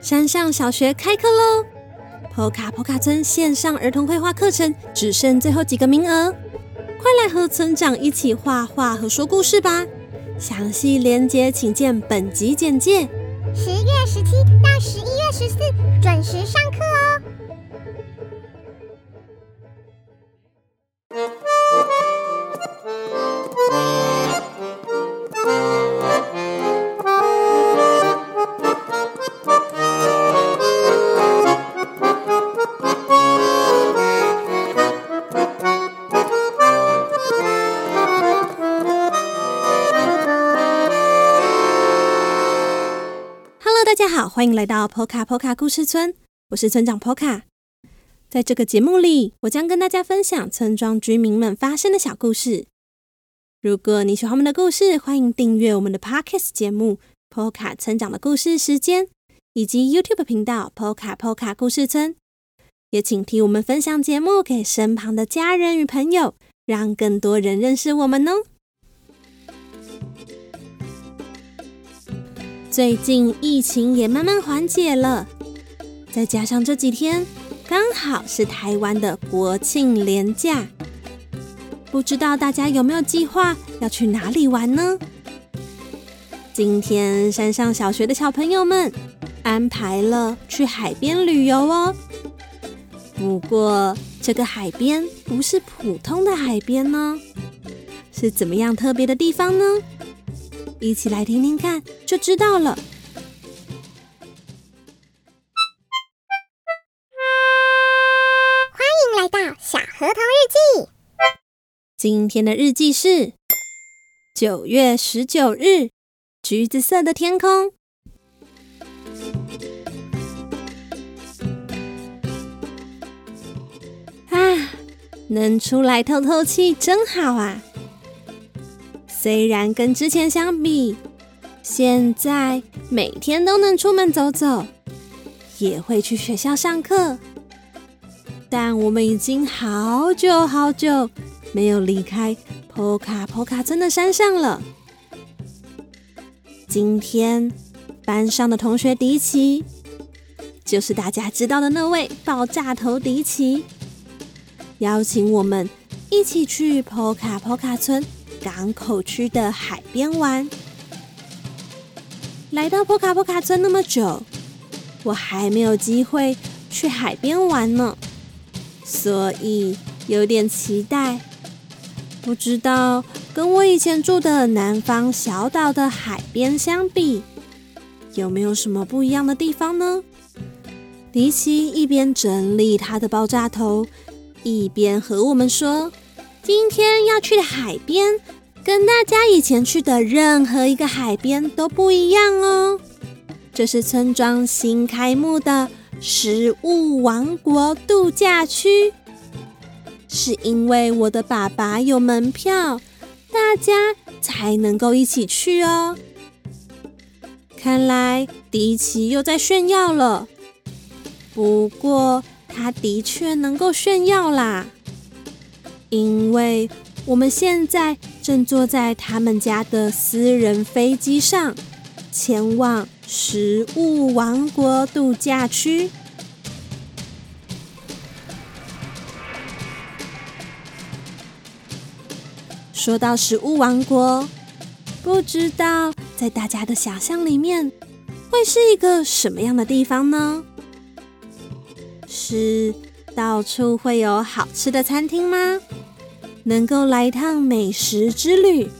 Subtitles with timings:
[0.00, 1.64] 山上小学开课喽
[2.34, 9.84] ！p 卡 k 卡村线上儿童绘画课程只剩最后几个名额，快来和村长一起画画和说故事吧！
[10.38, 13.08] 详细连接请见本集简介。
[13.54, 14.32] 十月十七
[14.62, 15.56] 到十一月十四
[16.02, 17.22] 准时上课哦。
[44.46, 46.14] 欢迎来到 Poka Poka 故事村，
[46.50, 47.42] 我是村长 Poka。
[48.28, 52.66] 在这个节目里，我将跟大家分享村庄居民们发生的小故事。
[53.60, 59.08] 如果你喜欢我们的故事，欢迎订阅我们的 Podcast 节目 Poka 村长的故事时间，
[59.54, 62.14] 以及 YouTube 频道 Poka Poka 故事村。
[62.90, 68.44] 也请替我们分享节目给身旁的家人与朋友，让更多人认识我们哦。
[72.76, 75.26] 最近疫情也慢慢缓解了，
[76.12, 77.24] 再加上这几天
[77.66, 80.62] 刚好是台湾的国庆连假，
[81.90, 84.98] 不知道大家有没有计划要去哪里玩呢？
[86.52, 88.92] 今天山上小学的小朋友们
[89.42, 91.94] 安排了去海边旅游哦。
[93.14, 97.18] 不过这个海边不是普通的海边呢，
[98.12, 99.64] 是怎么样特别的地方呢？
[100.78, 102.76] 一起来听听看，就知道了。
[108.72, 110.88] 欢迎来到小河童日记。
[111.96, 113.32] 今天的日记是
[114.34, 115.90] 九月十九日，
[116.42, 117.72] 橘子色的天空。
[124.28, 124.70] 啊，
[125.28, 127.62] 能出来透透气，真好啊！
[129.18, 130.94] 虽然跟之前相比，
[131.62, 134.64] 现在每天都能出门走走，
[135.58, 137.18] 也会去学校上课，
[138.48, 141.10] 但我们已经好久好久
[141.52, 142.36] 没有离开
[142.68, 144.62] 坡卡坡卡村的山上了。
[146.68, 147.50] 今天
[148.04, 149.64] 班上的同学迪奇，
[150.64, 153.64] 就是大家知道的那位爆炸头迪奇，
[154.78, 155.68] 邀请我们
[156.10, 158.04] 一起去坡卡坡卡村。
[158.46, 160.48] 港口区的海边玩，
[162.52, 164.22] 来到波卡波卡村那么久，
[165.02, 166.36] 我还没有机会
[166.70, 167.98] 去海边玩呢，
[168.84, 169.76] 所以
[170.06, 171.18] 有点期待。
[172.22, 177.24] 不知道跟我以前住的南方小岛的海边相比，
[178.14, 180.04] 有没有什么不一样的地方呢？
[181.12, 183.84] 迪奇一边整理他的爆炸头，
[184.44, 185.90] 一边和我们说
[186.44, 188.20] ：“今天要去的海边。”
[188.66, 192.80] 跟大家以前去的任何一个海边都不一样哦。
[193.54, 198.92] 这是村庄新开幕的食物王国度假区，
[200.08, 202.80] 是因为我的爸爸有门票，
[203.30, 205.96] 大家才能够一起去哦。
[207.56, 210.26] 看来迪奇又在炫耀了，
[211.32, 214.66] 不过他的确能够炫耀啦，
[215.90, 216.68] 因为。
[217.04, 217.96] 我们现在
[218.26, 221.54] 正坐在他们家的私人飞机上，
[222.10, 225.88] 前往食物王国度假区。
[232.72, 234.28] 说到食物王国，
[235.04, 237.70] 不知道在大家的想象里面，
[238.28, 240.42] 会是一个什么样的地方呢？
[242.08, 242.74] 是
[243.14, 245.60] 到处会有好吃的餐厅吗？
[246.48, 248.70] 能够来一趟美食之旅，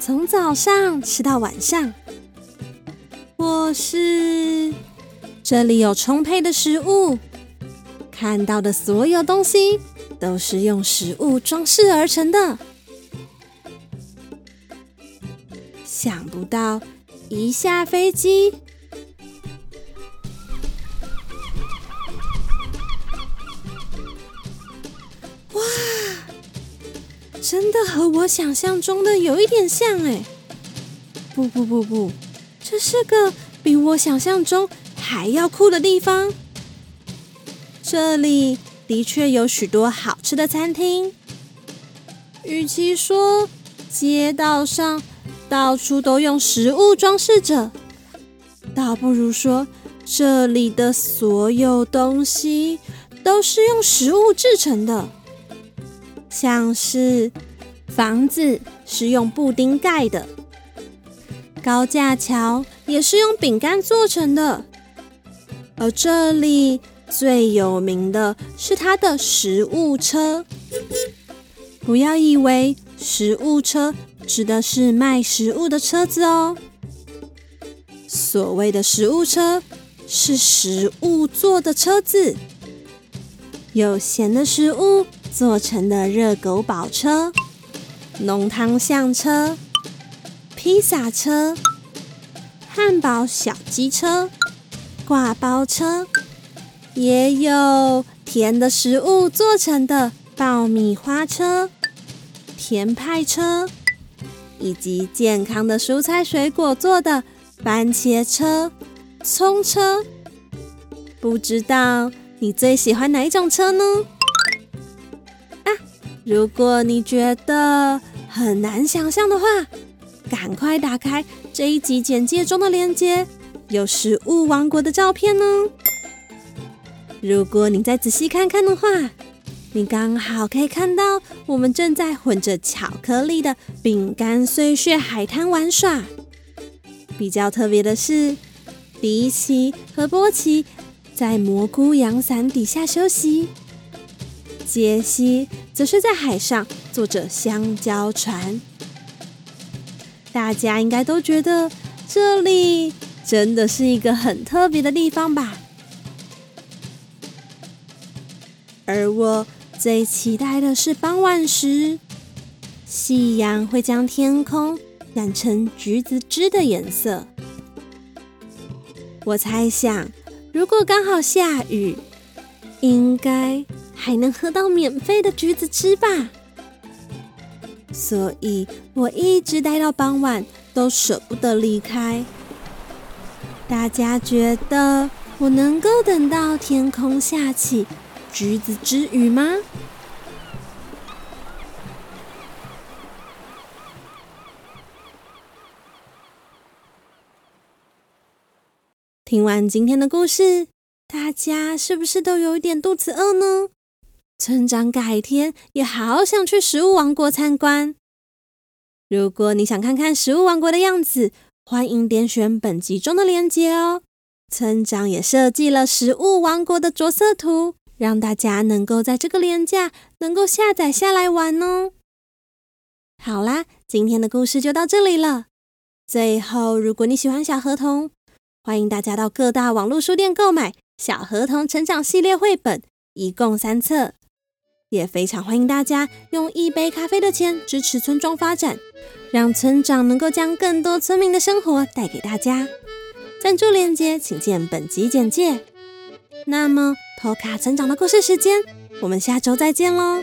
[0.00, 1.92] 从早上吃到晚上，
[3.36, 4.72] 或是
[5.42, 7.18] 这里有充沛的食物，
[8.10, 9.78] 看到的所有东西
[10.18, 12.58] 都是用食物装饰而成的。
[15.84, 16.80] 想不到
[17.28, 18.54] 一下飞机。
[27.54, 30.24] 真的和我想象中的有一点像哎！
[31.36, 32.10] 不不不不，
[32.60, 36.34] 这是个比我想象中还要酷的地方。
[37.80, 38.58] 这里
[38.88, 41.12] 的确有许多好吃的餐厅。
[42.42, 43.48] 与其说
[43.88, 45.00] 街道上
[45.48, 47.70] 到处都用食物装饰着，
[48.74, 49.64] 倒不如说
[50.04, 52.80] 这里的所有东西
[53.22, 55.08] 都是用食物制成的，
[56.34, 57.30] 像是
[57.86, 60.26] 房子是用布丁盖的，
[61.62, 64.64] 高架桥也是用饼干做成的，
[65.76, 70.44] 而这里最有名的是它的食物车。
[71.78, 73.94] 不要以为食物车
[74.26, 76.56] 指的是卖食物的车子哦，
[78.08, 79.62] 所谓的食物车。
[80.06, 82.36] 是食物做的车子，
[83.72, 87.32] 有咸的食物做成的热狗堡车、
[88.20, 89.58] 浓汤象车、
[90.54, 91.56] 披萨车、
[92.68, 94.30] 汉堡小鸡车、
[95.04, 96.06] 挂包车，
[96.94, 101.68] 也有甜的食物做成的爆米花车、
[102.56, 103.68] 甜派车，
[104.60, 107.24] 以及健康的蔬菜水果做的
[107.64, 108.70] 番茄车。
[109.24, 110.04] 葱车，
[111.20, 113.82] 不知道你最喜欢哪一种车呢？
[116.24, 119.44] 如果你觉得很难想象的话，
[120.30, 123.26] 赶快打开这一集简介中的链接，
[123.68, 125.70] 有食物王国的照片哦。
[127.20, 128.88] 如果你再仔细看看的话，
[129.72, 136.02] 你刚好可以看到我们正在混着巧克力的饼干碎屑海滩玩耍。
[137.18, 138.36] 比较特别的是。
[139.00, 140.64] 迪奇和波奇
[141.14, 143.48] 在蘑菇阳伞底下休息，
[144.66, 148.60] 杰西则是在海上坐着香蕉船。
[150.32, 151.70] 大家应该都觉得
[152.08, 152.92] 这里
[153.24, 155.58] 真的是一个很特别的地方吧？
[158.84, 159.46] 而我
[159.78, 161.98] 最期待的是傍晚时，
[162.84, 164.78] 夕阳会将天空
[165.14, 167.26] 染成橘子汁的颜色。
[169.24, 170.08] 我猜想，
[170.52, 171.96] 如果刚好下雨，
[172.80, 176.30] 应该还能喝到免费的橘子汁吧。
[177.92, 182.24] 所以我一直待到傍晚都舍不得离开。
[183.68, 185.08] 大家觉得
[185.38, 187.86] 我能够等到天空下起
[188.32, 189.54] 橘子之雨吗？
[199.24, 200.68] 听完今天的故事，
[201.08, 203.68] 大家是不是都有一点肚子饿呢？
[204.44, 207.94] 村长改天也好想去食物王国参观。
[209.08, 211.32] 如果你想看看食物王国的样子，
[211.64, 214.02] 欢迎点选本集中的链接哦。
[214.52, 221.92] 村长也设计了食物王国的着色图，让大家能够在这个廉价能够下载下来玩哦。
[223.16, 225.46] 好啦，今天的故事就到这里了。
[226.06, 228.10] 最后，如果你喜欢小河童，
[228.62, 232.82] 欢迎大家到各大网络书店购买《小河童成长系列》绘本，
[233.14, 234.12] 一共三册。
[234.88, 238.78] 也非常欢迎大家用一杯咖啡的钱支持村庄发展，
[239.32, 242.68] 让村长能够将更多村民的生活带给大家。
[243.42, 245.64] 赞助链接请见本集简介。
[246.46, 248.62] 那么，托卡村长的故事时间，
[249.00, 250.22] 我们下周再见喽！